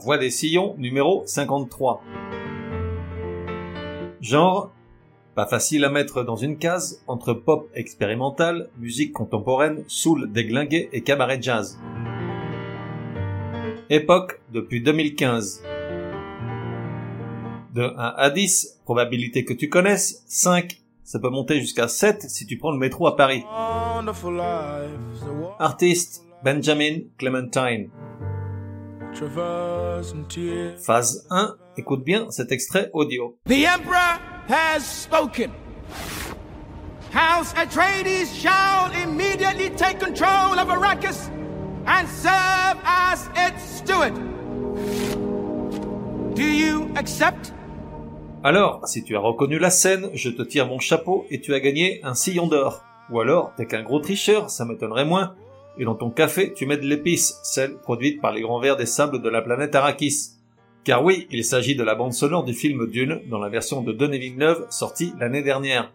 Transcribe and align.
Voix 0.00 0.18
des 0.18 0.30
sillons, 0.30 0.74
numéro 0.78 1.22
53. 1.26 2.02
Genre, 4.20 4.72
pas 5.34 5.46
facile 5.46 5.84
à 5.84 5.90
mettre 5.90 6.22
dans 6.22 6.36
une 6.36 6.58
case 6.58 7.02
entre 7.06 7.32
pop 7.32 7.70
expérimental, 7.74 8.68
musique 8.78 9.12
contemporaine, 9.12 9.84
soul 9.86 10.30
déglingué 10.30 10.88
et 10.92 11.02
cabaret 11.02 11.40
jazz. 11.40 11.78
Époque 13.88 14.40
depuis 14.52 14.82
2015. 14.82 15.62
De 17.74 17.82
1 17.82 17.94
à 17.96 18.30
10, 18.30 18.80
probabilité 18.84 19.44
que 19.44 19.54
tu 19.54 19.68
connaisses, 19.68 20.24
5. 20.26 20.80
Ça 21.04 21.18
peut 21.18 21.30
monter 21.30 21.60
jusqu'à 21.60 21.88
7 21.88 22.22
si 22.22 22.46
tu 22.46 22.58
prends 22.58 22.72
le 22.72 22.78
métro 22.78 23.06
à 23.06 23.16
Paris. 23.16 23.44
Artiste, 25.58 26.24
Benjamin 26.44 27.00
Clementine. 27.18 27.90
Phase 30.78 31.26
1, 31.30 31.56
écoute 31.76 32.04
bien 32.04 32.30
cet 32.30 32.52
extrait 32.52 32.90
audio. 32.92 33.36
The 33.46 33.64
Emperor 33.64 34.20
has 34.48 34.80
spoken. 34.80 35.50
House 37.12 37.52
Atreides 37.54 38.32
shall 38.32 38.90
immediately 39.02 39.70
take 39.70 39.98
control 39.98 40.58
of 40.58 40.68
Arrakis 40.68 41.28
and 41.86 42.06
serve 42.08 42.78
as 42.84 43.28
its 43.36 43.62
steward. 43.62 44.14
Do 46.34 46.42
you 46.44 46.88
accept? 46.96 47.52
Alors, 48.42 48.86
si 48.86 49.02
tu 49.02 49.16
as 49.16 49.20
reconnu 49.20 49.58
la 49.58 49.70
scène, 49.70 50.08
je 50.14 50.30
te 50.30 50.42
tire 50.42 50.66
mon 50.66 50.78
chapeau 50.78 51.26
et 51.30 51.40
tu 51.40 51.52
as 51.52 51.60
gagné 51.60 52.00
un 52.04 52.14
sillon 52.14 52.46
d'or. 52.46 52.84
Ou 53.10 53.20
alors, 53.20 53.52
t'es 53.56 53.66
qu'un 53.66 53.82
gros 53.82 53.98
tricheur, 54.00 54.50
ça 54.50 54.64
m'étonnerait 54.64 55.04
moins. 55.04 55.34
Et 55.80 55.84
dans 55.84 55.94
ton 55.94 56.10
café, 56.10 56.52
tu 56.52 56.66
mets 56.66 56.76
de 56.76 56.84
l'épice, 56.84 57.40
celle 57.42 57.78
produite 57.78 58.20
par 58.20 58.32
les 58.32 58.42
grands 58.42 58.60
vers 58.60 58.76
des 58.76 58.84
sables 58.84 59.22
de 59.22 59.28
la 59.30 59.40
planète 59.40 59.74
Arrakis. 59.74 60.32
Car 60.84 61.02
oui, 61.02 61.26
il 61.30 61.42
s'agit 61.42 61.74
de 61.74 61.82
la 61.82 61.94
bande 61.94 62.12
sonore 62.12 62.44
du 62.44 62.52
film 62.52 62.86
Dune, 62.86 63.22
dans 63.30 63.38
la 63.38 63.48
version 63.48 63.80
de 63.80 63.92
Denis 63.92 64.18
Villeneuve, 64.18 64.66
sortie 64.68 65.14
l'année 65.18 65.42
dernière. 65.42 65.90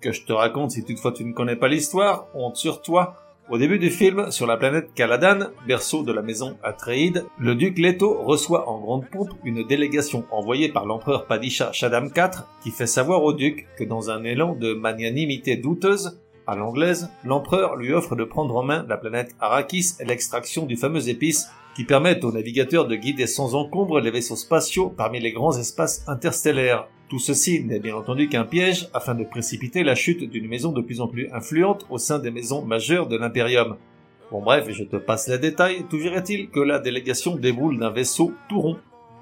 Que 0.00 0.10
je 0.10 0.24
te 0.24 0.32
raconte 0.32 0.70
si 0.70 0.84
toutefois 0.84 1.12
tu 1.12 1.22
ne 1.22 1.34
connais 1.34 1.54
pas 1.54 1.68
l'histoire, 1.68 2.28
honte 2.32 2.56
sur 2.56 2.80
toi. 2.80 3.16
Au 3.50 3.58
début 3.58 3.78
du 3.78 3.90
film, 3.90 4.30
sur 4.30 4.46
la 4.46 4.56
planète 4.56 4.94
Caladan, 4.94 5.50
berceau 5.68 6.02
de 6.02 6.12
la 6.12 6.22
maison 6.22 6.56
Atreide, 6.62 7.26
le 7.38 7.54
duc 7.54 7.78
Leto 7.78 8.14
reçoit 8.22 8.70
en 8.70 8.80
grande 8.80 9.06
pompe 9.10 9.32
une 9.44 9.66
délégation 9.66 10.24
envoyée 10.30 10.70
par 10.70 10.86
l'empereur 10.86 11.26
Padisha 11.26 11.72
Shaddam 11.72 12.06
IV 12.06 12.42
qui 12.62 12.70
fait 12.70 12.86
savoir 12.86 13.22
au 13.22 13.34
duc 13.34 13.68
que 13.76 13.84
dans 13.84 14.08
un 14.08 14.24
élan 14.24 14.54
de 14.54 14.72
magnanimité 14.72 15.56
douteuse, 15.56 16.18
à 16.46 16.56
l'anglaise, 16.56 17.10
l'empereur 17.24 17.76
lui 17.76 17.92
offre 17.92 18.16
de 18.16 18.24
prendre 18.24 18.56
en 18.56 18.62
main 18.62 18.86
la 18.88 18.96
planète 18.96 19.34
Arrakis 19.40 19.94
et 20.00 20.04
l'extraction 20.04 20.66
du 20.66 20.76
fameux 20.76 21.08
épice 21.08 21.48
qui 21.74 21.84
permettent 21.84 22.24
aux 22.24 22.32
navigateurs 22.32 22.86
de 22.86 22.96
guider 22.96 23.26
sans 23.26 23.54
encombre 23.54 24.00
les 24.00 24.10
vaisseaux 24.10 24.36
spatiaux 24.36 24.88
parmi 24.88 25.20
les 25.20 25.32
grands 25.32 25.58
espaces 25.58 26.04
interstellaires. 26.08 26.88
Tout 27.08 27.18
ceci 27.18 27.62
n'est 27.62 27.80
bien 27.80 27.94
entendu 27.94 28.28
qu'un 28.28 28.44
piège 28.44 28.88
afin 28.94 29.14
de 29.14 29.24
précipiter 29.24 29.84
la 29.84 29.94
chute 29.94 30.28
d'une 30.28 30.48
maison 30.48 30.72
de 30.72 30.80
plus 30.80 31.00
en 31.00 31.08
plus 31.08 31.28
influente 31.32 31.86
au 31.90 31.98
sein 31.98 32.18
des 32.18 32.30
maisons 32.30 32.64
majeures 32.64 33.08
de 33.08 33.16
l'Imperium. 33.16 33.76
Bon 34.32 34.42
bref, 34.42 34.66
je 34.70 34.84
te 34.84 34.96
passe 34.96 35.28
les 35.28 35.38
détails, 35.38 35.84
toujours 35.88 36.14
est-il 36.14 36.48
que 36.48 36.60
la 36.60 36.78
délégation 36.78 37.36
déboule 37.36 37.78
d'un 37.78 37.90
vaisseau 37.90 38.32
tout 38.48 38.60
rond, 38.60 38.78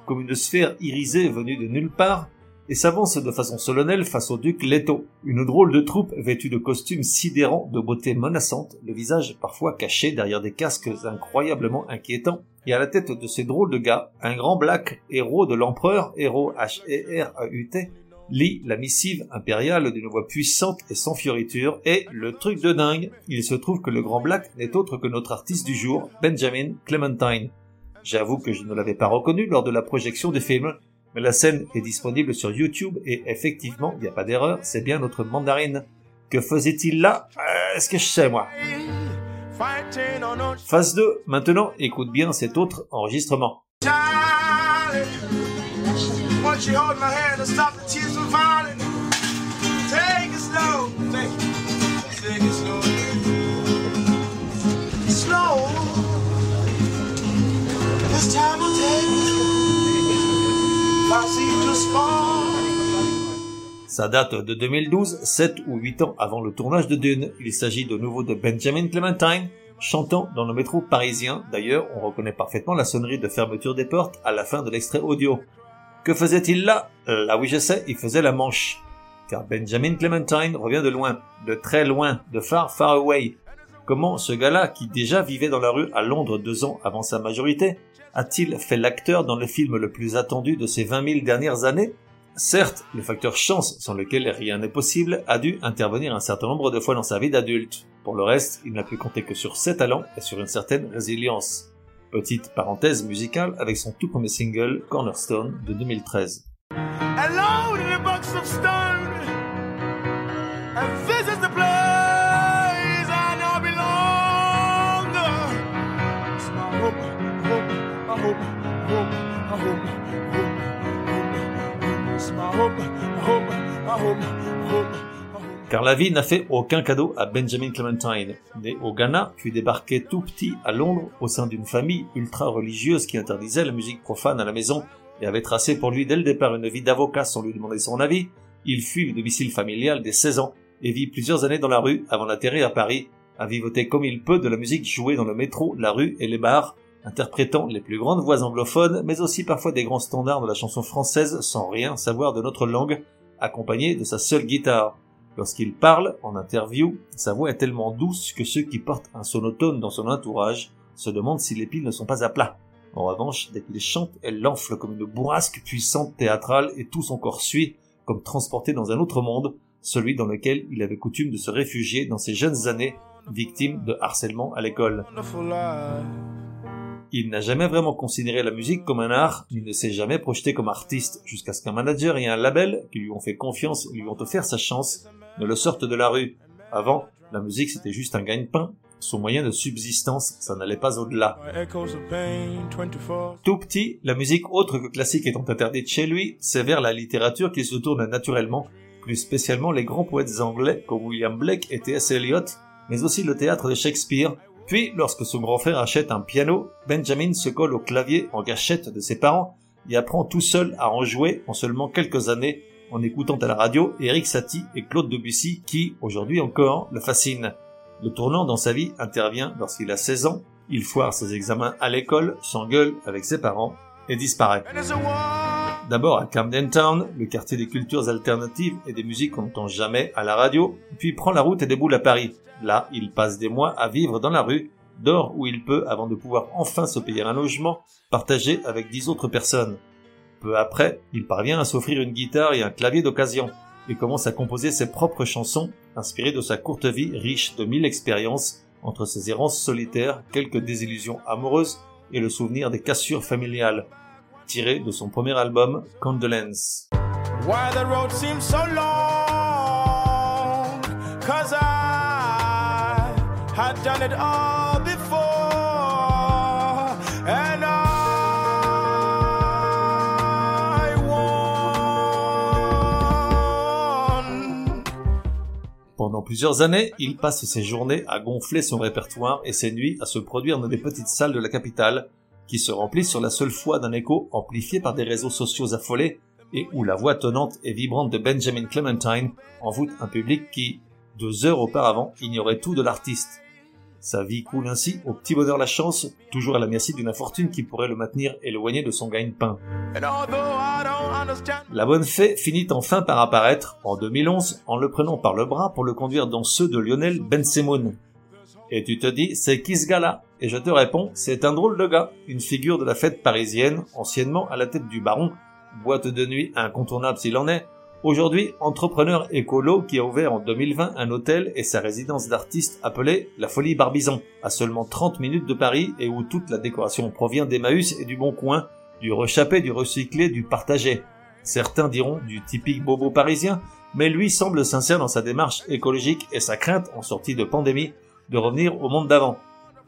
comme 0.06 0.22
une 0.22 0.34
sphère 0.34 0.76
irisée 0.80 1.28
venue 1.28 1.56
de 1.56 1.66
nulle 1.66 1.90
part, 1.90 2.28
et 2.68 2.74
s'avance 2.74 3.18
de 3.18 3.30
façon 3.30 3.58
solennelle 3.58 4.04
face 4.04 4.30
au 4.30 4.38
duc 4.38 4.62
Leto, 4.62 5.06
une 5.24 5.44
drôle 5.44 5.72
de 5.72 5.80
troupe 5.80 6.14
vêtue 6.16 6.48
de 6.48 6.56
costumes 6.56 7.02
sidérants 7.02 7.70
de 7.72 7.80
beauté 7.80 8.14
menaçante, 8.14 8.76
le 8.84 8.94
visage 8.94 9.36
parfois 9.40 9.76
caché 9.76 10.12
derrière 10.12 10.40
des 10.40 10.52
casques 10.52 10.90
incroyablement 11.04 11.88
inquiétants, 11.90 12.42
et 12.66 12.72
à 12.72 12.78
la 12.78 12.86
tête 12.86 13.12
de 13.12 13.26
ces 13.26 13.44
drôles 13.44 13.70
de 13.70 13.78
gars, 13.78 14.10
un 14.22 14.36
grand 14.36 14.56
black, 14.56 15.02
héros 15.10 15.46
de 15.46 15.54
l'empereur, 15.54 16.14
héros 16.16 16.52
H-E-R-A-U-T, 16.52 17.90
lit 18.30 18.62
la 18.64 18.78
missive 18.78 19.26
impériale 19.30 19.92
d'une 19.92 20.08
voix 20.08 20.26
puissante 20.26 20.80
et 20.88 20.94
sans 20.94 21.14
fioriture, 21.14 21.80
et, 21.84 22.06
le 22.10 22.32
truc 22.32 22.62
de 22.62 22.72
dingue, 22.72 23.10
il 23.28 23.44
se 23.44 23.54
trouve 23.54 23.82
que 23.82 23.90
le 23.90 24.00
grand 24.00 24.22
black 24.22 24.50
n'est 24.56 24.74
autre 24.74 24.96
que 24.96 25.08
notre 25.08 25.32
artiste 25.32 25.66
du 25.66 25.74
jour, 25.74 26.08
Benjamin 26.22 26.72
Clementine. 26.86 27.50
J'avoue 28.02 28.38
que 28.38 28.52
je 28.52 28.64
ne 28.64 28.74
l'avais 28.74 28.94
pas 28.94 29.06
reconnu 29.06 29.46
lors 29.46 29.64
de 29.64 29.70
la 29.70 29.82
projection 29.82 30.30
du 30.30 30.40
film, 30.40 30.74
mais 31.14 31.20
la 31.20 31.32
scène 31.32 31.66
est 31.74 31.80
disponible 31.80 32.34
sur 32.34 32.50
YouTube 32.50 32.98
et 33.04 33.22
effectivement, 33.26 33.94
il 33.98 34.02
n'y 34.02 34.08
a 34.08 34.12
pas 34.12 34.24
d'erreur, 34.24 34.58
c'est 34.62 34.82
bien 34.82 34.98
notre 34.98 35.24
mandarine. 35.24 35.84
Que 36.30 36.40
faisait-il 36.40 37.00
là? 37.00 37.28
Euh, 37.36 37.76
Est-ce 37.76 37.88
que 37.88 37.98
je 37.98 38.04
sais 38.04 38.28
moi 38.28 38.48
Phase 40.66 40.94
2. 40.94 41.22
Maintenant, 41.26 41.72
écoute 41.78 42.10
bien 42.10 42.32
cet 42.32 42.56
autre 42.56 42.86
enregistrement. 42.90 43.62
Ça 63.86 64.08
date 64.08 64.34
de 64.34 64.54
2012, 64.54 65.20
7 65.22 65.58
ou 65.68 65.76
8 65.76 66.02
ans 66.02 66.16
avant 66.18 66.40
le 66.40 66.52
tournage 66.52 66.88
de 66.88 66.96
Dune. 66.96 67.30
Il 67.38 67.52
s'agit 67.52 67.84
de 67.84 67.96
nouveau 67.96 68.24
de 68.24 68.34
Benjamin 68.34 68.88
Clementine, 68.88 69.48
chantant 69.78 70.28
dans 70.34 70.44
le 70.44 70.52
métro 70.52 70.80
parisien. 70.80 71.44
D'ailleurs, 71.52 71.86
on 71.94 72.00
reconnaît 72.00 72.32
parfaitement 72.32 72.74
la 72.74 72.84
sonnerie 72.84 73.20
de 73.20 73.28
fermeture 73.28 73.76
des 73.76 73.84
portes 73.84 74.20
à 74.24 74.32
la 74.32 74.44
fin 74.44 74.62
de 74.62 74.70
l'extrait 74.70 74.98
audio. 74.98 75.38
Que 76.02 76.14
faisait-il 76.14 76.64
là? 76.64 76.90
Là 77.06 77.38
oui 77.38 77.46
je 77.46 77.58
sais, 77.58 77.84
il 77.86 77.96
faisait 77.96 78.22
la 78.22 78.32
manche. 78.32 78.82
Car 79.28 79.44
Benjamin 79.44 79.94
Clementine 79.94 80.56
revient 80.56 80.82
de 80.82 80.88
loin, 80.88 81.20
de 81.46 81.54
très 81.54 81.84
loin, 81.84 82.22
de 82.32 82.40
far 82.40 82.72
far 82.72 82.94
away. 82.94 83.36
Comment 83.86 84.18
ce 84.18 84.32
gars-là, 84.32 84.66
qui 84.66 84.88
déjà 84.88 85.22
vivait 85.22 85.48
dans 85.48 85.60
la 85.60 85.70
rue 85.70 85.92
à 85.94 86.02
Londres 86.02 86.38
deux 86.38 86.64
ans 86.64 86.80
avant 86.82 87.02
sa 87.02 87.20
majorité, 87.20 87.78
a-t-il 88.14 88.56
fait 88.58 88.76
l'acteur 88.76 89.24
dans 89.24 89.36
le 89.36 89.46
film 89.46 89.76
le 89.76 89.90
plus 89.90 90.16
attendu 90.16 90.56
de 90.56 90.66
ces 90.66 90.84
20 90.84 91.04
000 91.04 91.24
dernières 91.24 91.64
années? 91.64 91.92
Certes, 92.36 92.84
le 92.94 93.02
facteur 93.02 93.36
chance, 93.36 93.76
sans 93.80 93.94
lequel 93.94 94.28
rien 94.28 94.58
n'est 94.58 94.68
possible, 94.68 95.22
a 95.26 95.38
dû 95.38 95.58
intervenir 95.62 96.14
un 96.14 96.20
certain 96.20 96.46
nombre 96.46 96.70
de 96.70 96.80
fois 96.80 96.94
dans 96.94 97.02
sa 97.02 97.18
vie 97.18 97.30
d'adulte. 97.30 97.86
Pour 98.02 98.14
le 98.14 98.22
reste, 98.22 98.60
il 98.64 98.72
n'a 98.72 98.84
pu 98.84 98.96
compter 98.96 99.22
que 99.22 99.34
sur 99.34 99.56
ses 99.56 99.76
talents 99.76 100.04
et 100.16 100.20
sur 100.20 100.40
une 100.40 100.46
certaine 100.46 100.90
résilience. 100.92 101.70
Petite 102.12 102.54
parenthèse 102.54 103.04
musicale 103.04 103.54
avec 103.58 103.76
son 103.76 103.92
tout 103.92 104.08
premier 104.08 104.28
single, 104.28 104.82
Cornerstone, 104.88 105.60
de 105.66 105.72
2013. 105.72 106.44
Car 125.70 125.82
la 125.82 125.94
vie 125.94 126.12
n'a 126.12 126.22
fait 126.22 126.46
aucun 126.50 126.82
cadeau 126.82 127.14
à 127.16 127.26
Benjamin 127.26 127.70
Clementine, 127.70 128.36
né 128.62 128.76
au 128.80 128.94
Ghana, 128.94 129.32
puis 129.36 129.50
débarqué 129.50 130.04
tout 130.04 130.20
petit 130.20 130.54
à 130.64 130.70
Londres 130.70 131.10
au 131.20 131.26
sein 131.26 131.48
d'une 131.48 131.66
famille 131.66 132.06
ultra 132.14 132.46
religieuse 132.46 133.06
qui 133.06 133.18
interdisait 133.18 133.64
la 133.64 133.72
musique 133.72 134.02
profane 134.02 134.40
à 134.40 134.44
la 134.44 134.52
maison 134.52 134.84
et 135.20 135.26
avait 135.26 135.42
tracé 135.42 135.78
pour 135.78 135.90
lui 135.90 136.06
dès 136.06 136.16
le 136.16 136.22
départ 136.22 136.54
une 136.54 136.68
vie 136.68 136.82
d'avocat 136.82 137.24
sans 137.24 137.42
lui 137.42 137.52
demander 137.52 137.78
son 137.78 137.98
avis. 137.98 138.28
Il 138.64 138.82
fuit 138.82 139.06
le 139.06 139.14
domicile 139.14 139.50
familial 139.50 140.02
dès 140.02 140.12
16 140.12 140.38
ans 140.38 140.54
et 140.80 140.92
vit 140.92 141.08
plusieurs 141.08 141.44
années 141.44 141.58
dans 141.58 141.68
la 141.68 141.80
rue 141.80 142.04
avant 142.08 142.26
d'atterrir 142.26 142.68
à 142.68 142.70
Paris, 142.70 143.08
à 143.38 143.46
vivoter 143.46 143.88
comme 143.88 144.04
il 144.04 144.22
peut 144.22 144.38
de 144.38 144.48
la 144.48 144.56
musique 144.56 144.84
jouée 144.84 145.16
dans 145.16 145.24
le 145.24 145.34
métro, 145.34 145.74
la 145.76 145.90
rue 145.90 146.16
et 146.20 146.28
les 146.28 146.38
bars, 146.38 146.76
interprétant 147.04 147.66
les 147.66 147.80
plus 147.80 147.98
grandes 147.98 148.22
voix 148.22 148.42
anglophones, 148.42 149.02
mais 149.04 149.20
aussi 149.20 149.44
parfois 149.44 149.72
des 149.72 149.84
grands 149.84 149.98
standards 149.98 150.40
de 150.40 150.48
la 150.48 150.54
chanson 150.54 150.82
française 150.82 151.40
sans 151.40 151.68
rien 151.68 151.96
savoir 151.96 152.32
de 152.32 152.42
notre 152.42 152.66
langue, 152.66 153.02
accompagné 153.38 153.94
de 153.94 154.04
sa 154.04 154.18
seule 154.18 154.46
guitare. 154.46 154.96
Lorsqu'il 155.36 155.74
parle, 155.74 156.16
en 156.22 156.36
interview, 156.36 156.96
sa 157.16 157.32
voix 157.32 157.50
est 157.50 157.56
tellement 157.56 157.90
douce 157.90 158.32
que 158.32 158.44
ceux 158.44 158.62
qui 158.62 158.78
portent 158.78 159.10
un 159.14 159.24
sonotone 159.24 159.80
dans 159.80 159.90
son 159.90 160.06
entourage 160.06 160.70
se 160.94 161.10
demandent 161.10 161.40
si 161.40 161.54
les 161.54 161.66
piles 161.66 161.82
ne 161.82 161.90
sont 161.90 162.06
pas 162.06 162.22
à 162.24 162.28
plat. 162.28 162.56
En 162.94 163.04
revanche, 163.04 163.50
dès 163.52 163.60
qu'il 163.60 163.80
chante, 163.80 164.12
elle 164.22 164.40
l'enfle 164.40 164.76
comme 164.76 164.92
une 164.92 165.04
bourrasque 165.04 165.62
puissante 165.64 166.16
théâtrale 166.16 166.70
et 166.76 166.86
tout 166.86 167.02
son 167.02 167.18
corps 167.18 167.40
suit, 167.40 167.76
comme 168.04 168.22
transporté 168.22 168.72
dans 168.72 168.92
un 168.92 168.98
autre 168.98 169.20
monde, 169.20 169.54
celui 169.80 170.14
dans 170.14 170.26
lequel 170.26 170.66
il 170.70 170.82
avait 170.82 170.96
coutume 170.96 171.30
de 171.30 171.36
se 171.36 171.50
réfugier 171.50 172.06
dans 172.06 172.18
ses 172.18 172.34
jeunes 172.34 172.68
années, 172.68 172.94
victime 173.30 173.84
de 173.84 173.96
harcèlement 174.00 174.54
à 174.54 174.60
l'école. 174.60 175.04
Il 177.16 177.30
n'a 177.30 177.40
jamais 177.40 177.68
vraiment 177.68 177.94
considéré 177.94 178.42
la 178.42 178.50
musique 178.50 178.84
comme 178.84 178.98
un 178.98 179.12
art, 179.12 179.46
il 179.52 179.62
ne 179.62 179.70
s'est 179.70 179.92
jamais 179.92 180.18
projeté 180.18 180.52
comme 180.52 180.68
artiste, 180.68 181.22
jusqu'à 181.24 181.52
ce 181.52 181.62
qu'un 181.62 181.70
manager 181.70 182.16
et 182.16 182.26
un 182.26 182.34
label, 182.34 182.88
qui 182.90 182.98
lui 182.98 183.12
ont 183.12 183.20
fait 183.20 183.36
confiance 183.36 183.86
et 183.94 183.98
lui 183.98 184.08
ont 184.08 184.20
offert 184.20 184.44
sa 184.44 184.56
chance, 184.56 185.04
ne 185.38 185.46
le 185.46 185.54
sortent 185.54 185.84
de 185.84 185.94
la 185.94 186.08
rue. 186.08 186.36
Avant, 186.72 187.04
la 187.30 187.40
musique 187.40 187.70
c'était 187.70 187.92
juste 187.92 188.16
un 188.16 188.22
gagne-pain, 188.22 188.72
son 188.98 189.20
moyen 189.20 189.44
de 189.44 189.52
subsistance, 189.52 190.38
ça 190.40 190.56
n'allait 190.56 190.76
pas 190.76 190.98
au-delà. 190.98 191.38
Tout 193.44 193.58
petit, 193.58 194.00
la 194.02 194.16
musique 194.16 194.50
autre 194.50 194.80
que 194.80 194.88
classique 194.88 195.28
étant 195.28 195.44
interdite 195.46 195.86
chez 195.86 196.08
lui, 196.08 196.36
c'est 196.40 196.64
vers 196.64 196.80
la 196.80 196.92
littérature 196.92 197.52
qu'il 197.52 197.64
se 197.64 197.76
tourne 197.76 198.04
naturellement, 198.06 198.66
plus 199.02 199.14
spécialement 199.14 199.70
les 199.70 199.84
grands 199.84 200.02
poètes 200.02 200.40
anglais 200.40 200.82
comme 200.88 201.04
William 201.04 201.38
Blake 201.38 201.68
et 201.70 201.78
T.S. 201.78 202.10
Eliot, 202.10 202.46
mais 202.90 203.04
aussi 203.04 203.22
le 203.22 203.36
théâtre 203.36 203.70
de 203.70 203.76
Shakespeare, 203.76 204.34
puis, 204.66 204.92
lorsque 204.96 205.24
son 205.24 205.40
grand 205.40 205.58
frère 205.58 205.78
achète 205.78 206.10
un 206.10 206.20
piano, 206.20 206.70
Benjamin 206.88 207.34
se 207.34 207.48
colle 207.48 207.74
au 207.74 207.78
clavier 207.78 208.28
en 208.32 208.42
gâchette 208.42 208.88
de 208.88 209.00
ses 209.00 209.18
parents 209.18 209.56
et 209.90 209.96
apprend 209.96 210.24
tout 210.24 210.40
seul 210.40 210.74
à 210.78 210.90
en 210.90 211.04
jouer 211.04 211.42
en 211.46 211.52
seulement 211.52 211.88
quelques 211.88 212.28
années 212.28 212.62
en 212.90 213.02
écoutant 213.02 213.36
à 213.36 213.46
la 213.46 213.54
radio 213.54 213.94
Eric 214.00 214.26
Satie 214.26 214.64
et 214.74 214.84
Claude 214.84 215.08
Debussy 215.08 215.62
qui, 215.66 215.96
aujourd'hui 216.00 216.40
encore, 216.40 216.88
le 216.92 217.00
fascinent. 217.00 217.52
Le 218.02 218.10
tournant 218.10 218.44
dans 218.44 218.56
sa 218.56 218.72
vie 218.72 218.92
intervient 218.98 219.54
lorsqu'il 219.58 219.90
a 219.90 219.96
16 219.96 220.26
ans, 220.26 220.42
il 220.70 220.84
foire 220.84 221.12
ses 221.12 221.34
examens 221.34 221.74
à 221.80 221.90
l'école, 221.90 222.36
s'engueule 222.42 222.94
avec 223.06 223.24
ses 223.24 223.40
parents 223.40 223.74
et 224.08 224.16
disparaît. 224.16 224.64
D'abord 225.90 226.18
à 226.18 226.24
Camden 226.24 226.70
Town, 226.70 227.08
le 227.18 227.26
quartier 227.26 227.58
des 227.58 227.68
cultures 227.68 228.08
alternatives 228.08 228.76
et 228.86 228.94
des 228.94 229.04
musiques 229.04 229.32
qu'on 229.32 229.42
n'entend 229.42 229.68
jamais 229.68 230.12
à 230.16 230.24
la 230.24 230.34
radio, 230.34 230.78
puis 230.98 231.12
prend 231.12 231.30
la 231.30 231.42
route 231.42 231.60
et 231.60 231.66
déboule 231.66 231.92
à 231.92 231.98
Paris. 231.98 232.34
Là, 232.62 232.88
il 232.90 233.10
passe 233.10 233.38
des 233.38 233.50
mois 233.50 233.78
à 233.78 233.88
vivre 233.88 234.18
dans 234.18 234.30
la 234.30 234.40
rue, 234.40 234.70
dort 235.00 235.34
où 235.36 235.46
il 235.46 235.62
peut 235.62 235.84
avant 235.86 236.06
de 236.06 236.14
pouvoir 236.14 236.46
enfin 236.54 236.86
se 236.86 236.98
payer 236.98 237.20
un 237.20 237.34
logement, 237.34 237.80
partagé 238.10 238.60
avec 238.64 238.88
dix 238.88 239.10
autres 239.10 239.28
personnes. 239.28 239.76
Peu 240.40 240.56
après, 240.56 241.00
il 241.12 241.26
parvient 241.26 241.60
à 241.60 241.66
s'offrir 241.66 242.00
une 242.00 242.12
guitare 242.12 242.54
et 242.54 242.62
un 242.62 242.70
clavier 242.70 243.02
d'occasion, 243.02 243.50
et 243.90 243.94
commence 243.94 244.26
à 244.26 244.32
composer 244.32 244.70
ses 244.70 244.90
propres 244.90 245.26
chansons, 245.26 245.70
inspirées 245.96 246.32
de 246.32 246.40
sa 246.40 246.56
courte 246.56 246.86
vie 246.86 247.14
riche 247.14 247.56
de 247.56 247.66
mille 247.66 247.84
expériences, 247.84 248.64
entre 248.82 249.04
ses 249.04 249.28
errances 249.28 249.60
solitaires, 249.60 250.22
quelques 250.32 250.64
désillusions 250.64 251.20
amoureuses 251.26 251.78
et 252.10 252.20
le 252.20 252.30
souvenir 252.30 252.70
des 252.70 252.80
cassures 252.80 253.24
familiales, 253.24 253.86
tiré 254.46 254.80
de 254.80 254.90
son 254.90 255.08
premier 255.08 255.36
album 255.36 255.84
Condolence. 256.00 256.88
Pendant 275.96 276.22
plusieurs 276.22 276.60
années, 276.60 276.92
il 276.98 277.16
passe 277.16 277.44
ses 277.44 277.62
journées 277.62 278.04
à 278.08 278.20
gonfler 278.20 278.62
son 278.62 278.78
répertoire 278.78 279.40
et 279.44 279.52
ses 279.52 279.72
nuits 279.72 279.96
à 280.00 280.06
se 280.06 280.18
produire 280.18 280.58
dans 280.58 280.68
des 280.68 280.76
petites 280.76 281.08
salles 281.08 281.32
de 281.32 281.38
la 281.38 281.48
capitale, 281.48 282.08
qui 282.46 282.58
se 282.58 282.72
remplissent 282.72 283.10
sur 283.10 283.20
la 283.20 283.30
seule 283.30 283.50
foi 283.50 283.78
d'un 283.78 283.92
écho 283.92 284.28
amplifié 284.32 284.80
par 284.80 284.94
des 284.94 285.04
réseaux 285.04 285.30
sociaux 285.30 285.74
affolés 285.74 286.20
et 286.52 286.68
où 286.72 286.84
la 286.84 286.94
voix 286.94 287.14
tonnante 287.14 287.58
et 287.64 287.72
vibrante 287.72 288.10
de 288.10 288.18
Benjamin 288.18 288.64
Clementine 288.64 289.32
envoûte 289.60 289.90
un 290.00 290.06
public 290.06 290.50
qui, 290.50 290.80
deux 291.18 291.46
heures 291.46 291.60
auparavant, 291.60 292.14
ignorait 292.20 292.60
tout 292.60 292.74
de 292.74 292.82
l'artiste. 292.82 293.40
Sa 294.04 294.22
vie 294.22 294.44
coule 294.44 294.68
ainsi 294.68 295.00
au 295.06 295.14
petit 295.14 295.34
bonheur 295.34 295.56
la 295.56 295.64
chance, 295.64 296.14
toujours 296.30 296.56
à 296.56 296.58
la 296.58 296.66
merci 296.66 296.92
d'une 296.92 297.08
infortune 297.08 297.48
qui 297.48 297.62
pourrait 297.62 297.88
le 297.88 297.96
maintenir 297.96 298.36
éloigné 298.42 298.82
de 298.82 298.90
son 298.90 299.08
gagne-pain. 299.08 299.58
La 301.72 301.86
bonne 301.86 302.04
fée 302.04 302.36
finit 302.36 302.66
enfin 302.70 303.00
par 303.00 303.18
apparaître, 303.18 303.78
en 303.82 303.96
2011, 303.96 304.62
en 304.66 304.76
le 304.76 304.90
prenant 304.90 305.16
par 305.16 305.32
le 305.32 305.46
bras 305.46 305.72
pour 305.72 305.84
le 305.84 305.94
conduire 305.94 306.26
dans 306.26 306.44
ceux 306.44 306.68
de 306.68 306.78
Lionel 306.78 307.18
Bensemoun. 307.20 307.96
Et 308.70 308.84
tu 308.84 308.98
te 308.98 309.06
dis, 309.06 309.36
c'est 309.36 309.62
qui 309.62 309.76
ce 309.76 309.86
gars-là? 309.86 310.22
Et 310.40 310.48
je 310.48 310.56
te 310.56 310.70
réponds, 310.70 311.10
c'est 311.14 311.44
un 311.44 311.52
drôle 311.52 311.78
de 311.78 311.86
gars, 311.86 312.12
une 312.28 312.40
figure 312.40 312.78
de 312.78 312.84
la 312.84 312.94
fête 312.94 313.22
parisienne, 313.22 313.84
anciennement 313.94 314.48
à 314.48 314.56
la 314.56 314.66
tête 314.66 314.88
du 314.88 315.00
baron, 315.00 315.32
boîte 315.82 316.06
de 316.06 316.26
nuit 316.26 316.52
incontournable 316.54 317.18
s'il 317.18 317.36
en 317.36 317.48
est, 317.48 317.66
Aujourd'hui, 318.04 318.52
entrepreneur 318.60 319.26
écolo 319.30 319.80
qui 319.80 319.98
a 319.98 320.04
ouvert 320.04 320.34
en 320.34 320.38
2020 320.38 320.92
un 320.94 321.10
hôtel 321.10 321.52
et 321.56 321.62
sa 321.62 321.80
résidence 321.80 322.28
d'artiste 322.28 322.78
appelée 322.82 323.30
La 323.38 323.48
Folie 323.48 323.74
Barbizon, 323.74 324.20
à 324.42 324.50
seulement 324.50 324.84
30 324.84 325.20
minutes 325.20 325.46
de 325.46 325.54
Paris 325.54 325.94
et 325.98 326.10
où 326.10 326.22
toute 326.22 326.50
la 326.50 326.58
décoration 326.58 327.10
provient 327.10 327.46
d'Emmaüs 327.46 327.98
et 327.98 328.04
du 328.04 328.18
Bon 328.18 328.32
Coin, 328.32 328.68
du 329.00 329.10
rechappé, 329.10 329.62
du 329.62 329.72
recyclé, 329.72 330.28
du 330.28 330.42
partagé. 330.42 331.02
Certains 331.44 331.88
diront 331.88 332.20
du 332.28 332.44
typique 332.44 332.84
bobo 332.84 333.10
parisien, 333.10 333.62
mais 333.94 334.10
lui 334.10 334.28
semble 334.28 334.66
sincère 334.66 334.98
dans 334.98 335.08
sa 335.08 335.22
démarche 335.22 335.62
écologique 335.68 336.28
et 336.30 336.40
sa 336.40 336.58
crainte, 336.58 336.90
en 336.94 337.00
sortie 337.00 337.34
de 337.34 337.44
pandémie, 337.44 337.94
de 338.28 338.38
revenir 338.38 338.82
au 338.82 338.88
monde 338.88 339.08
d'avant. 339.08 339.38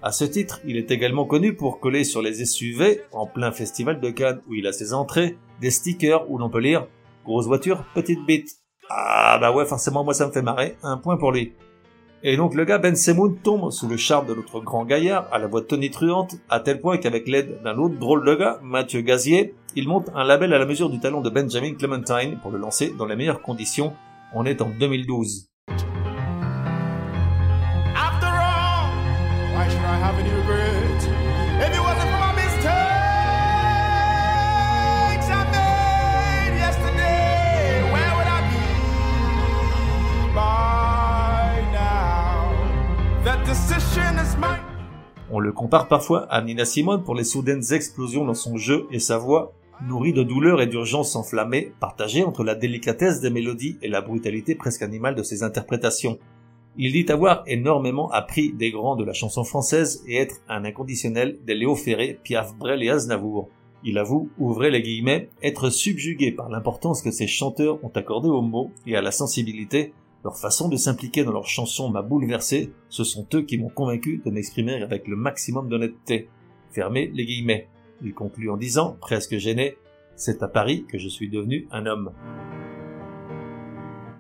À 0.03 0.13
ce 0.13 0.25
titre, 0.25 0.61
il 0.67 0.77
est 0.77 0.91
également 0.91 1.25
connu 1.25 1.55
pour 1.55 1.81
coller 1.81 2.05
sur 2.05 2.23
les 2.23 2.45
SUV, 2.45 3.01
en 3.13 3.27
plein 3.27 3.51
festival 3.51 4.01
de 4.01 4.11
Cannes 4.11 4.41
où 4.49 4.55
il 4.55 4.67
a 4.67 4.73
ses 4.73 4.93
entrées, 4.93 5.37
des 5.61 5.71
stickers 5.71 6.31
où 6.31 6.39
l'on 6.39 6.51
peut 6.51 6.61
lire 6.61 6.87
Grosse 7.25 7.47
voiture, 7.47 7.85
petite 7.95 8.25
bite. 8.25 8.51
Ah 8.89 9.39
bah 9.41 9.53
ouais, 9.53 9.67
forcément, 9.67 10.05
moi 10.05 10.15
ça 10.15 10.27
me 10.27 10.33
fait 10.33 10.43
marrer. 10.43 10.77
Un 10.83 10.97
point 10.97 11.17
pour 11.17 11.33
lui. 11.33 11.55
Et 12.23 12.37
donc 12.37 12.55
le 12.55 12.65
gars 12.65 12.79
Ben 12.79 12.95
Semoun 12.95 13.37
tombe 13.37 13.71
sous 13.71 13.89
le 13.89 13.97
charme 13.97 14.27
de 14.27 14.35
notre 14.35 14.61
grand 14.61 14.85
gaillard, 14.85 15.29
à 15.33 15.39
la 15.39 15.47
voix 15.47 15.63
tonitruante, 15.63 16.37
à 16.49 16.61
tel 16.61 16.81
point 16.81 16.99
qu'avec 16.99 17.27
l'aide 17.27 17.63
d'un 17.63 17.77
autre 17.79 17.99
drôle 17.99 18.25
de 18.25 18.35
gars, 18.35 18.61
Mathieu 18.63 19.01
Gazier, 19.01 19.55
il 19.75 19.89
monte 19.89 20.11
un 20.15 20.25
label 20.25 20.53
à 20.53 20.59
la 20.59 20.67
mesure 20.67 20.91
du 20.91 21.01
talent 21.01 21.21
de 21.21 21.31
Benjamin 21.31 21.75
Clementine 21.75 22.39
pour 22.41 22.51
le 22.51 22.59
lancer 22.59 22.95
dans 22.97 23.07
les 23.07 23.17
meilleures 23.17 23.43
conditions. 23.43 23.93
On 24.35 24.47
est 24.47 24.63
en 24.63 24.71
2012. 24.71 25.49
On 45.31 45.41
le 45.41 45.53
compare 45.53 45.89
parfois 45.89 46.27
à 46.31 46.41
Nina 46.41 46.65
Simone 46.65 47.03
pour 47.03 47.15
les 47.15 47.25
soudaines 47.25 47.63
explosions 47.73 48.25
dans 48.25 48.35
son 48.35 48.57
jeu 48.57 48.87
et 48.91 48.99
sa 48.99 49.19
voix, 49.19 49.53
nourrie 49.83 50.13
de 50.13 50.23
douleur 50.23 50.63
et 50.63 50.67
d'urgence 50.67 51.17
enflammée, 51.17 51.73
partagée 51.81 52.25
entre 52.25 52.45
la 52.45 52.55
délicatesse 52.55 53.21
des 53.21 53.31
mélodies 53.31 53.77
et 53.83 53.89
la 53.89 54.01
brutalité 54.01 54.55
presque 54.55 54.83
animale 54.83 55.15
de 55.15 55.23
ses 55.23 55.43
interprétations. 55.43 56.19
Il 56.79 56.93
dit 56.93 57.11
avoir 57.11 57.43
énormément 57.47 58.11
appris 58.11 58.53
des 58.53 58.71
grands 58.71 58.97
de 58.97 59.05
la 59.05 59.15
chanson 59.15 59.45
française 59.45 60.03
et 60.07 60.17
être 60.17 60.43
un 60.49 60.65
inconditionnel 60.65 61.39
des 61.47 61.55
Léo 61.55 61.75
Ferré, 61.75 62.19
Piaf 62.23 62.55
Brel 62.57 62.83
et 62.83 62.91
Aznavour. 62.91 63.49
Il 63.83 63.99
avoue, 63.99 64.31
ouvrez 64.39 64.71
les 64.71 64.83
guillemets, 64.83 65.31
être 65.43 65.71
subjugué 65.71 66.33
par 66.33 66.49
l'importance 66.49 67.03
que 67.03 67.11
ces 67.11 67.27
chanteurs 67.27 67.83
ont 67.85 67.93
accordée 67.95 68.29
aux 68.29 68.43
mots 68.43 68.71
et 68.87 68.97
à 68.97 69.01
la 69.01 69.11
sensibilité, 69.11 69.95
leur 70.27 70.37
façon 70.37 70.69
de 70.69 70.77
s'impliquer 70.77 71.23
dans 71.23 71.31
leurs 71.31 71.47
chansons 71.47 71.89
m'a 71.89 72.03
bouleversé, 72.03 72.73
ce 72.89 73.05
sont 73.05 73.29
eux 73.35 73.43
qui 73.43 73.59
m'ont 73.59 73.69
convaincu 73.69 74.21
de 74.25 74.31
m'exprimer 74.33 74.83
avec 74.83 75.07
le 75.07 75.15
maximum 75.15 75.69
d'honnêteté. 75.69 76.29
Fermez 76.73 77.13
les 77.15 77.25
guillemets. 77.25 77.69
Il 78.03 78.13
conclut 78.13 78.51
en 78.51 78.57
disant, 78.57 78.97
presque 79.01 79.37
gêné, 79.37 79.77
c'est 80.17 80.43
à 80.43 80.49
Paris 80.49 80.85
que 80.89 80.99
je 80.99 81.09
suis 81.09 81.31
devenu 81.31 81.69
un 81.71 81.87
homme. 81.87 82.11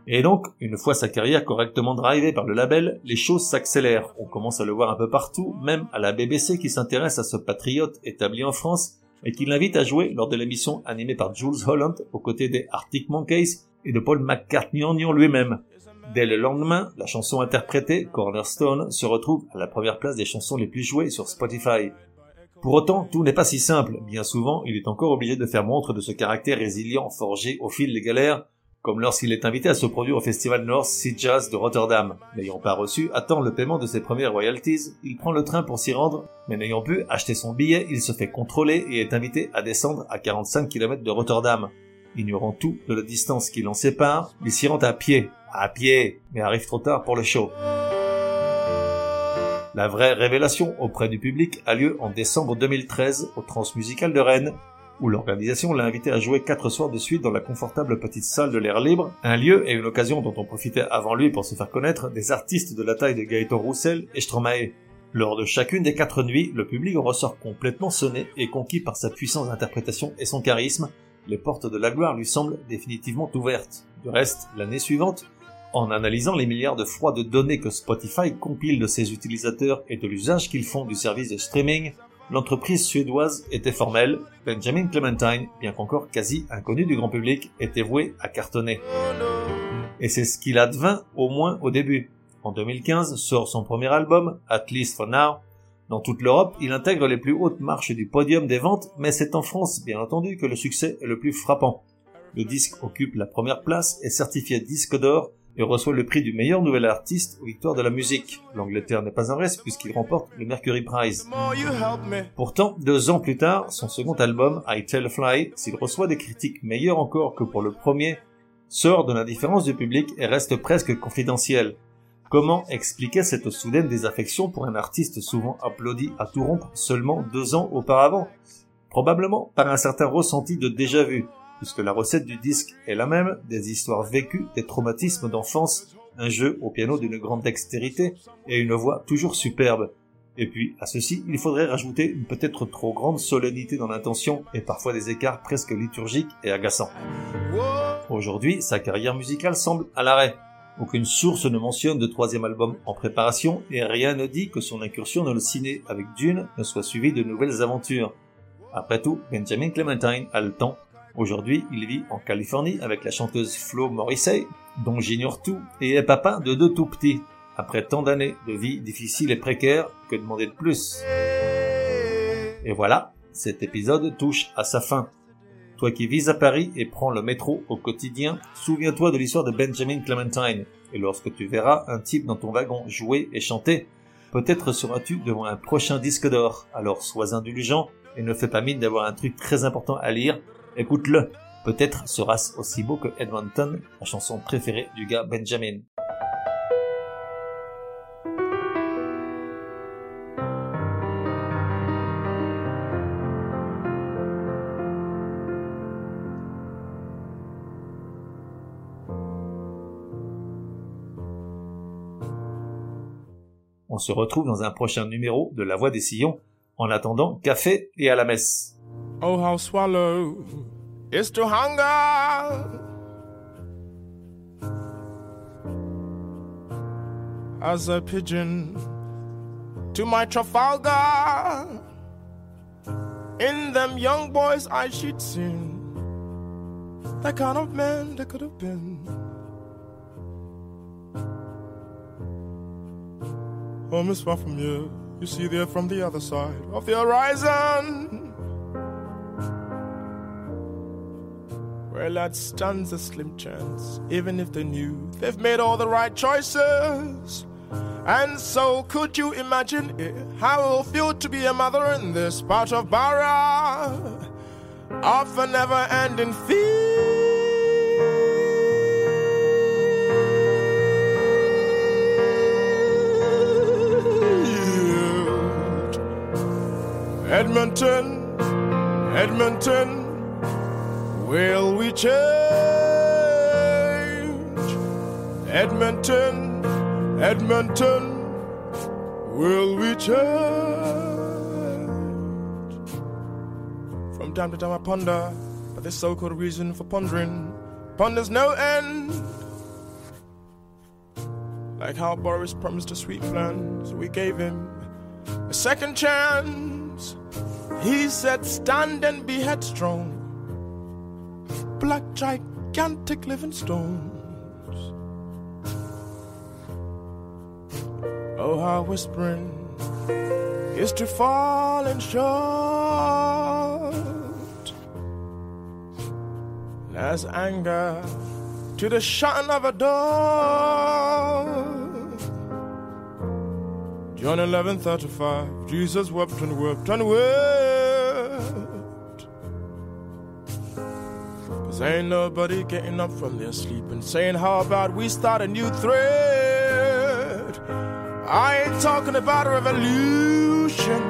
Et 0.08 0.22
donc, 0.22 0.46
une 0.60 0.76
fois 0.76 0.94
sa 0.94 1.08
carrière 1.08 1.44
correctement 1.44 1.96
drivée 1.96 2.32
par 2.32 2.44
le 2.44 2.54
label, 2.54 3.00
les 3.04 3.16
choses 3.16 3.44
s'accélèrent. 3.48 4.14
On 4.18 4.26
commence 4.26 4.60
à 4.60 4.64
le 4.64 4.72
voir 4.72 4.90
un 4.90 4.94
peu 4.96 5.10
partout, 5.10 5.56
même 5.62 5.88
à 5.92 5.98
la 5.98 6.12
BBC 6.12 6.58
qui 6.58 6.70
s'intéresse 6.70 7.18
à 7.18 7.24
ce 7.24 7.36
patriote 7.36 7.98
établi 8.04 8.44
en 8.44 8.52
France 8.52 9.00
et 9.24 9.32
qui 9.32 9.46
l'invite 9.46 9.76
à 9.76 9.82
jouer 9.82 10.12
lors 10.14 10.28
de 10.28 10.36
l'émission 10.36 10.82
animée 10.84 11.16
par 11.16 11.34
Jules 11.34 11.66
Holland 11.66 11.96
aux 12.12 12.20
côtés 12.20 12.48
des 12.48 12.68
Arctic 12.70 13.08
Monkeys 13.08 13.62
et 13.84 13.92
de 13.92 13.98
Paul 13.98 14.20
McCartney 14.20 14.84
en 14.84 15.12
lui-même. 15.12 15.58
Dès 16.14 16.24
le 16.24 16.36
lendemain, 16.36 16.92
la 16.96 17.06
chanson 17.06 17.40
interprétée, 17.40 18.04
Cornerstone, 18.04 18.92
se 18.92 19.06
retrouve 19.06 19.44
à 19.52 19.58
la 19.58 19.66
première 19.66 19.98
place 19.98 20.14
des 20.14 20.24
chansons 20.24 20.56
les 20.56 20.68
plus 20.68 20.84
jouées 20.84 21.10
sur 21.10 21.28
Spotify. 21.28 21.90
Pour 22.62 22.74
autant, 22.74 23.08
tout 23.10 23.24
n'est 23.24 23.32
pas 23.32 23.44
si 23.44 23.58
simple. 23.58 23.98
Bien 24.06 24.22
souvent, 24.22 24.62
il 24.64 24.76
est 24.76 24.86
encore 24.86 25.10
obligé 25.10 25.34
de 25.34 25.46
faire 25.46 25.64
montre 25.64 25.92
de 25.92 26.00
ce 26.00 26.12
caractère 26.12 26.58
résilient 26.58 27.10
forgé 27.10 27.58
au 27.60 27.68
fil 27.68 27.92
des 27.92 28.00
galères, 28.00 28.46
comme 28.86 29.00
lorsqu'il 29.00 29.32
est 29.32 29.44
invité 29.44 29.68
à 29.68 29.74
se 29.74 29.84
produire 29.84 30.16
au 30.16 30.20
festival 30.20 30.64
North 30.64 30.86
Sea 30.86 31.16
Jazz 31.18 31.50
de 31.50 31.56
Rotterdam. 31.56 32.18
N'ayant 32.36 32.60
pas 32.60 32.72
reçu 32.72 33.10
attend 33.12 33.40
le 33.40 33.52
paiement 33.52 33.78
de 33.78 33.86
ses 33.88 34.00
premières 34.00 34.30
royalties, 34.30 34.94
il 35.02 35.16
prend 35.16 35.32
le 35.32 35.42
train 35.42 35.64
pour 35.64 35.80
s'y 35.80 35.92
rendre, 35.92 36.28
mais 36.46 36.56
n'ayant 36.56 36.82
pu 36.82 37.02
acheter 37.08 37.34
son 37.34 37.52
billet, 37.52 37.88
il 37.90 38.00
se 38.00 38.12
fait 38.12 38.30
contrôler 38.30 38.86
et 38.88 39.00
est 39.00 39.12
invité 39.12 39.50
à 39.54 39.62
descendre 39.62 40.06
à 40.08 40.20
45 40.20 40.68
km 40.68 41.02
de 41.02 41.10
Rotterdam. 41.10 41.68
Ignorant 42.14 42.52
tout 42.52 42.78
de 42.88 42.94
la 42.94 43.02
distance 43.02 43.50
qui 43.50 43.62
l'en 43.62 43.74
sépare, 43.74 44.32
il 44.44 44.52
s'y 44.52 44.68
rend 44.68 44.78
à 44.78 44.92
pied, 44.92 45.30
à 45.52 45.68
pied, 45.68 46.20
mais 46.32 46.40
arrive 46.40 46.64
trop 46.64 46.78
tard 46.78 47.02
pour 47.02 47.16
le 47.16 47.24
show. 47.24 47.50
La 49.74 49.88
vraie 49.88 50.12
révélation 50.12 50.80
auprès 50.80 51.08
du 51.08 51.18
public 51.18 51.60
a 51.66 51.74
lieu 51.74 51.96
en 51.98 52.10
décembre 52.10 52.54
2013 52.54 53.32
au 53.34 53.42
Transmusical 53.42 54.12
de 54.12 54.20
Rennes, 54.20 54.54
où 55.00 55.08
l'organisation 55.08 55.72
l'a 55.72 55.84
invité 55.84 56.10
à 56.10 56.18
jouer 56.18 56.42
quatre 56.42 56.68
soirs 56.68 56.90
de 56.90 56.98
suite 56.98 57.22
dans 57.22 57.30
la 57.30 57.40
confortable 57.40 58.00
petite 58.00 58.24
salle 58.24 58.50
de 58.50 58.58
l'air 58.58 58.80
libre, 58.80 59.12
un 59.22 59.36
lieu 59.36 59.68
et 59.68 59.72
une 59.72 59.84
occasion 59.84 60.22
dont 60.22 60.34
on 60.36 60.44
profitait 60.44 60.86
avant 60.90 61.14
lui 61.14 61.30
pour 61.30 61.44
se 61.44 61.54
faire 61.54 61.70
connaître 61.70 62.10
des 62.10 62.32
artistes 62.32 62.76
de 62.76 62.82
la 62.82 62.94
taille 62.94 63.14
de 63.14 63.22
Gaëtan 63.22 63.58
Roussel 63.58 64.06
et 64.14 64.20
Stromae. 64.20 64.72
Lors 65.12 65.36
de 65.36 65.44
chacune 65.44 65.82
des 65.82 65.94
quatre 65.94 66.22
nuits, 66.22 66.52
le 66.54 66.66
public 66.66 66.96
ressort 66.98 67.38
complètement 67.38 67.90
sonné 67.90 68.26
et 68.36 68.50
conquis 68.50 68.80
par 68.80 68.96
sa 68.96 69.10
puissance 69.10 69.48
d'interprétation 69.48 70.12
et 70.18 70.26
son 70.26 70.42
charisme. 70.42 70.90
Les 71.26 71.38
portes 71.38 71.70
de 71.70 71.78
la 71.78 71.90
gloire 71.90 72.14
lui 72.14 72.26
semblent 72.26 72.58
définitivement 72.68 73.30
ouvertes. 73.34 73.86
Du 74.02 74.10
reste, 74.10 74.48
l'année 74.56 74.78
suivante, 74.78 75.26
en 75.72 75.90
analysant 75.90 76.34
les 76.34 76.46
milliards 76.46 76.76
de 76.76 76.84
fois 76.84 77.12
de 77.12 77.22
données 77.22 77.60
que 77.60 77.70
Spotify 77.70 78.34
compile 78.38 78.78
de 78.78 78.86
ses 78.86 79.12
utilisateurs 79.12 79.82
et 79.88 79.96
de 79.96 80.06
l'usage 80.06 80.48
qu'ils 80.48 80.64
font 80.64 80.84
du 80.84 80.94
service 80.94 81.30
de 81.30 81.36
streaming, 81.36 81.92
l'entreprise 82.30 82.84
suédoise 82.84 83.46
était 83.50 83.72
formelle, 83.72 84.18
Benjamin 84.44 84.86
Clementine, 84.88 85.48
bien 85.60 85.72
qu'encore 85.72 86.10
quasi 86.10 86.46
inconnu 86.50 86.84
du 86.84 86.96
grand 86.96 87.08
public, 87.08 87.50
était 87.60 87.82
voué 87.82 88.14
à 88.20 88.28
cartonner. 88.28 88.80
Et 90.00 90.08
c'est 90.08 90.24
ce 90.24 90.38
qu'il 90.38 90.58
advint 90.58 91.04
au 91.14 91.28
moins 91.28 91.58
au 91.62 91.70
début. 91.70 92.10
En 92.42 92.52
2015 92.52 93.16
sort 93.16 93.48
son 93.48 93.64
premier 93.64 93.88
album, 93.88 94.38
At 94.48 94.66
Least 94.70 94.96
for 94.96 95.06
Now. 95.06 95.36
Dans 95.88 96.00
toute 96.00 96.20
l'Europe, 96.20 96.56
il 96.60 96.72
intègre 96.72 97.06
les 97.06 97.16
plus 97.16 97.32
hautes 97.32 97.60
marches 97.60 97.92
du 97.92 98.06
podium 98.06 98.46
des 98.46 98.58
ventes, 98.58 98.88
mais 98.98 99.12
c'est 99.12 99.34
en 99.34 99.42
France, 99.42 99.84
bien 99.84 100.00
entendu, 100.00 100.36
que 100.36 100.46
le 100.46 100.56
succès 100.56 100.98
est 101.00 101.06
le 101.06 101.18
plus 101.18 101.32
frappant. 101.32 101.84
Le 102.34 102.44
disque 102.44 102.82
occupe 102.82 103.14
la 103.14 103.26
première 103.26 103.62
place, 103.62 103.98
est 104.02 104.10
certifié 104.10 104.60
disque 104.60 104.98
d'or 104.98 105.30
et 105.56 105.62
reçoit 105.62 105.92
le 105.92 106.04
prix 106.04 106.22
du 106.22 106.32
meilleur 106.32 106.62
nouvel 106.62 106.84
artiste 106.84 107.38
aux 107.40 107.46
victoires 107.46 107.74
de 107.74 107.82
la 107.82 107.90
musique. 107.90 108.42
L'Angleterre 108.54 109.02
n'est 109.02 109.10
pas 109.10 109.32
un 109.32 109.36
reste 109.36 109.62
puisqu'il 109.62 109.92
remporte 109.92 110.28
le 110.36 110.46
Mercury 110.46 110.82
Prize. 110.82 111.28
Pourtant, 112.34 112.76
deux 112.78 113.10
ans 113.10 113.20
plus 113.20 113.36
tard, 113.36 113.70
son 113.72 113.88
second 113.88 114.14
album, 114.14 114.62
I 114.68 114.84
Tell 114.84 115.06
a 115.06 115.08
Fly, 115.08 115.52
s'il 115.56 115.76
reçoit 115.76 116.06
des 116.06 116.18
critiques 116.18 116.62
meilleures 116.62 116.98
encore 116.98 117.34
que 117.34 117.44
pour 117.44 117.62
le 117.62 117.72
premier, 117.72 118.18
sort 118.68 119.04
de 119.04 119.14
l'indifférence 119.14 119.64
du 119.64 119.74
public 119.74 120.10
et 120.18 120.26
reste 120.26 120.56
presque 120.56 120.98
confidentiel. 120.98 121.76
Comment 122.28 122.66
expliquer 122.68 123.22
cette 123.22 123.48
soudaine 123.50 123.86
désaffection 123.86 124.50
pour 124.50 124.66
un 124.66 124.74
artiste 124.74 125.20
souvent 125.20 125.56
applaudi 125.62 126.10
à 126.18 126.26
tout 126.26 126.44
rompre 126.44 126.70
seulement 126.74 127.24
deux 127.32 127.54
ans 127.54 127.70
auparavant? 127.72 128.26
Probablement 128.90 129.52
par 129.54 129.68
un 129.68 129.76
certain 129.76 130.06
ressenti 130.06 130.56
de 130.56 130.68
déjà-vu, 130.68 131.26
puisque 131.58 131.78
la 131.78 131.92
recette 131.92 132.26
du 132.26 132.36
disque 132.36 132.74
est 132.86 132.94
la 132.94 133.06
même, 133.06 133.38
des 133.48 133.70
histoires 133.70 134.02
vécues, 134.02 134.46
des 134.54 134.66
traumatismes 134.66 135.30
d'enfance, 135.30 135.96
un 136.18 136.28
jeu 136.28 136.58
au 136.62 136.70
piano 136.70 136.98
d'une 136.98 137.18
grande 137.18 137.42
dextérité 137.42 138.14
et 138.48 138.58
une 138.58 138.72
voix 138.72 139.04
toujours 139.06 139.36
superbe. 139.36 139.90
Et 140.38 140.46
puis, 140.46 140.76
à 140.80 140.86
ceci, 140.86 141.24
il 141.28 141.38
faudrait 141.38 141.66
rajouter 141.66 142.10
une 142.10 142.24
peut-être 142.24 142.66
trop 142.66 142.92
grande 142.92 143.18
solennité 143.18 143.78
dans 143.78 143.88
l'intention 143.88 144.44
et 144.52 144.60
parfois 144.60 144.92
des 144.92 145.08
écarts 145.08 145.42
presque 145.42 145.70
liturgiques 145.70 146.30
et 146.44 146.50
agaçants. 146.50 146.90
Aujourd'hui, 148.10 148.60
sa 148.60 148.78
carrière 148.78 149.14
musicale 149.14 149.56
semble 149.56 149.86
à 149.96 150.02
l'arrêt. 150.02 150.36
Aucune 150.78 151.06
source 151.06 151.46
ne 151.46 151.58
mentionne 151.58 151.98
de 151.98 152.06
troisième 152.06 152.44
album 152.44 152.76
en 152.84 152.92
préparation 152.92 153.62
et 153.70 153.82
rien 153.82 154.14
ne 154.14 154.26
dit 154.26 154.50
que 154.50 154.60
son 154.60 154.82
incursion 154.82 155.24
dans 155.24 155.32
le 155.32 155.40
ciné 155.40 155.82
avec 155.88 156.06
Dune 156.18 156.48
ne 156.58 156.64
soit 156.64 156.82
suivie 156.82 157.14
de 157.14 157.22
nouvelles 157.22 157.62
aventures. 157.62 158.12
Après 158.74 159.00
tout, 159.00 159.20
Benjamin 159.32 159.70
Clementine 159.70 160.26
a 160.34 160.42
le 160.42 160.52
temps 160.52 160.76
Aujourd'hui, 161.16 161.64
il 161.72 161.86
vit 161.86 162.02
en 162.10 162.18
Californie 162.18 162.78
avec 162.82 163.02
la 163.02 163.10
chanteuse 163.10 163.56
Flo 163.56 163.88
Morrissey, 163.88 164.46
dont 164.84 165.00
j'ignore 165.00 165.40
tout, 165.40 165.58
et 165.80 165.94
est 165.94 166.02
papa 166.02 166.40
de 166.44 166.52
deux 166.52 166.74
tout 166.74 166.84
petits. 166.84 167.22
Après 167.56 167.86
tant 167.86 168.02
d'années 168.02 168.36
de 168.46 168.52
vie 168.52 168.80
difficile 168.80 169.30
et 169.30 169.36
précaire, 169.36 169.88
que 170.10 170.16
demander 170.16 170.46
de 170.46 170.52
plus? 170.52 171.02
Et 172.66 172.72
voilà, 172.72 173.14
cet 173.32 173.62
épisode 173.62 174.18
touche 174.18 174.50
à 174.56 174.64
sa 174.64 174.82
fin. 174.82 175.08
Toi 175.78 175.90
qui 175.90 176.06
vis 176.06 176.28
à 176.28 176.34
Paris 176.34 176.70
et 176.76 176.84
prends 176.84 177.10
le 177.10 177.22
métro 177.22 177.64
au 177.70 177.78
quotidien, 177.78 178.38
souviens-toi 178.54 179.10
de 179.10 179.16
l'histoire 179.16 179.44
de 179.44 179.52
Benjamin 179.52 180.00
Clementine. 180.00 180.66
Et 180.92 180.98
lorsque 180.98 181.34
tu 181.34 181.46
verras 181.46 181.84
un 181.88 181.98
type 181.98 182.26
dans 182.26 182.36
ton 182.36 182.50
wagon 182.50 182.84
jouer 182.88 183.30
et 183.32 183.40
chanter, 183.40 183.88
peut-être 184.32 184.72
seras-tu 184.72 185.16
devant 185.24 185.46
un 185.46 185.56
prochain 185.56 185.98
disque 185.98 186.28
d'or. 186.28 186.66
Alors 186.74 187.02
sois 187.02 187.34
indulgent 187.34 187.88
et 188.18 188.22
ne 188.22 188.34
fais 188.34 188.48
pas 188.48 188.60
mine 188.60 188.80
d'avoir 188.80 189.06
un 189.06 189.12
truc 189.14 189.34
très 189.36 189.64
important 189.64 189.96
à 189.96 190.10
lire 190.10 190.40
Écoute-le. 190.78 191.32
Peut-être 191.64 192.06
sera-ce 192.06 192.56
aussi 192.58 192.82
beau 192.82 192.96
que 192.96 193.08
Edmonton, 193.18 193.80
la 193.98 194.06
chanson 194.06 194.38
préférée 194.38 194.88
du 194.94 195.06
gars 195.06 195.24
Benjamin. 195.24 195.78
On 213.88 213.98
se 213.98 214.12
retrouve 214.12 214.44
dans 214.44 214.62
un 214.62 214.70
prochain 214.70 215.06
numéro 215.06 215.52
de 215.54 215.62
La 215.62 215.76
Voix 215.76 215.90
des 215.90 216.00
Sillons. 216.00 216.38
En 216.76 216.90
attendant, 216.90 217.36
café 217.36 217.90
et 217.96 218.10
à 218.10 218.14
la 218.14 218.26
messe. 218.26 218.75
Oh, 219.22 219.40
how 219.40 219.56
swallow 219.56 220.44
is 221.10 221.30
to 221.32 221.46
hunger. 221.46 222.82
As 227.62 227.88
a 227.88 228.02
pigeon 228.02 228.76
to 229.94 230.04
my 230.04 230.26
Trafalgar. 230.26 231.80
In 233.40 233.72
them 233.72 233.96
young 233.96 234.32
boys 234.32 234.66
I 234.66 234.90
should 234.90 235.20
seen 235.22 235.72
the 237.22 237.32
kind 237.32 237.56
of 237.56 237.72
man 237.72 238.16
that 238.16 238.28
could 238.28 238.42
have 238.42 238.58
been. 238.58 239.00
Oh, 243.86 243.96
Home 243.96 244.10
is 244.10 244.20
far 244.20 244.36
from 244.36 244.58
you. 244.58 244.90
You 245.20 245.26
see 245.26 245.46
there 245.46 245.66
from 245.66 245.88
the 245.88 246.06
other 246.06 246.20
side 246.20 246.60
of 246.72 246.84
the 246.84 246.98
horizon. 246.98 248.25
Where 251.96 252.10
that 252.10 252.36
stands 252.36 252.92
a 252.92 252.98
slim 252.98 253.34
chance, 253.38 254.00
even 254.10 254.38
if 254.38 254.52
they 254.52 254.62
knew 254.62 255.10
they've 255.18 255.38
made 255.38 255.60
all 255.60 255.78
the 255.78 255.88
right 255.88 256.14
choices. 256.14 257.46
And 258.06 258.38
so, 258.38 258.82
could 258.82 259.16
you 259.16 259.32
imagine 259.32 259.98
it, 259.98 260.14
how 260.38 260.60
it 260.60 260.68
will 260.68 260.82
feel 260.84 261.14
to 261.14 261.28
be 261.30 261.46
a 261.46 261.54
mother 261.54 261.86
in 261.94 262.12
this 262.12 262.42
part 262.42 262.70
of 262.70 262.90
Barra 262.90 264.28
of 264.90 265.38
a 265.38 265.46
never 265.46 265.86
ending 265.90 266.34
field? 266.34 266.82
Edmonton, 277.32 278.38
Edmonton. 279.16 280.05
Will 281.26 281.74
we 281.74 281.90
change? 281.90 282.12
Edmonton, 285.50 286.64
Edmonton, 287.20 288.22
will 289.36 289.74
we 289.74 289.96
change? 289.96 290.14
From 294.16 294.34
time 294.36 294.52
to 294.52 294.56
time 294.56 294.70
I 294.70 294.78
ponder, 294.78 295.32
but 295.74 295.82
this 295.82 295.96
so 295.96 296.14
called 296.14 296.38
reason 296.38 296.72
for 296.72 296.84
pondering 296.84 297.52
ponders 297.96 298.30
no 298.30 298.52
end. 298.52 299.10
Like 301.80 301.96
how 301.96 302.14
Boris 302.14 302.54
promised 302.54 302.92
a 302.92 302.94
sweet 302.94 303.22
plan, 303.22 303.84
so 303.84 303.96
we 303.96 304.08
gave 304.08 304.38
him 304.38 304.70
a 305.26 305.54
second 305.54 305.96
chance. 305.96 307.16
He 307.82 308.08
said, 308.10 308.46
Stand 308.46 309.04
and 309.04 309.26
be 309.26 309.40
headstrong 309.40 310.15
black 311.86 312.02
gigantic 312.14 313.26
living 313.28 313.52
stones. 313.52 314.12
Oh, 318.38 318.58
how 318.60 318.82
whispering 318.82 319.46
is 320.76 320.92
to 320.94 321.06
fall 321.06 321.86
and 321.86 322.02
short 322.02 322.24
as 326.96 327.24
anger 327.26 328.02
to 328.78 328.88
the 328.88 329.00
shutting 329.00 329.48
of 329.48 329.64
a 329.64 329.70
door. 329.70 329.86
John 334.16 334.40
11 334.40 334.80
35. 334.80 335.68
Jesus 335.68 336.10
wept 336.10 336.40
and 336.40 336.60
wept 336.60 336.88
and 336.88 337.06
wept. 337.08 338.65
Cause 341.76 341.82
ain't 341.82 342.08
nobody 342.08 342.64
getting 342.64 343.00
up 343.00 343.12
from 343.12 343.36
their 343.36 343.52
sleep 343.52 343.84
and 343.90 344.02
saying, 344.02 344.36
How 344.36 344.60
about 344.60 344.94
we 344.94 345.10
start 345.10 345.42
a 345.42 345.46
new 345.46 345.68
thread? 345.68 347.58
I 348.26 348.62
ain't 348.64 348.80
talking 348.80 349.14
about 349.14 349.46
a 349.46 349.50
revolution, 349.50 351.02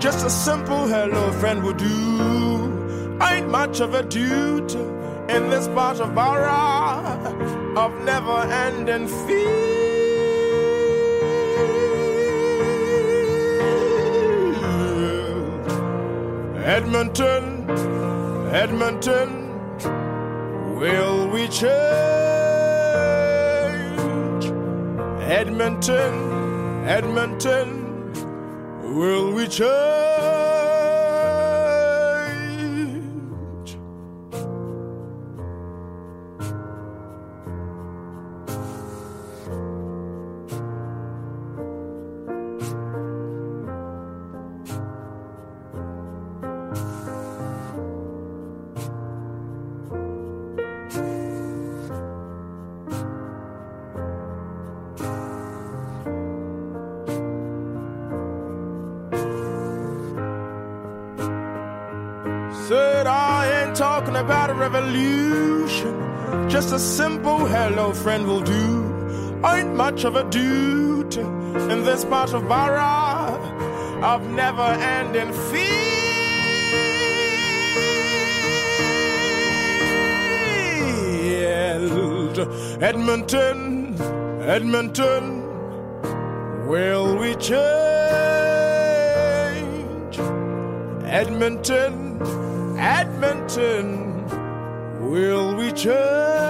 just 0.00 0.26
a 0.26 0.30
simple 0.30 0.88
hello 0.88 1.30
friend 1.34 1.62
will 1.62 1.74
do. 1.74 3.18
I 3.20 3.36
Ain't 3.36 3.50
much 3.50 3.78
of 3.78 3.94
a 3.94 4.02
dude 4.02 4.72
in 5.30 5.48
this 5.48 5.68
part 5.68 6.00
of 6.00 6.12
Barra 6.12 7.14
of 7.76 7.92
never 8.04 8.38
ending 8.66 9.06
field. 9.06 9.70
Edmonton, 16.64 17.70
Edmonton, 18.52 19.39
will 20.80 21.28
we 21.28 21.46
change? 21.48 21.70
Edmonton, 25.22 26.88
Edmonton, 26.88 27.68
will 28.96 29.32
we 29.32 29.46
change? 29.46 30.09
About 64.20 64.50
a 64.50 64.54
revolution, 64.54 65.94
just 66.50 66.72
a 66.72 66.78
simple 66.78 67.46
hello 67.46 67.92
friend 67.92 68.26
will 68.26 68.42
do. 68.42 69.40
Ain't 69.44 69.74
much 69.74 70.04
of 70.04 70.14
a 70.14 70.28
dude 70.30 71.16
in 71.16 71.84
this 71.84 72.04
part 72.04 72.34
of 72.34 72.46
Barra 72.46 73.38
of 74.02 74.28
never 74.30 74.62
ending 74.62 75.32
field. 75.50 75.90
Edmonton, 82.82 83.96
Edmonton, 84.42 85.42
will 86.66 87.16
we 87.16 87.34
change? 87.36 87.60
Edmonton, 91.04 92.20
Edmonton, 92.78 94.09
will 95.10 95.56
we 95.56 95.72
change? 95.72 96.49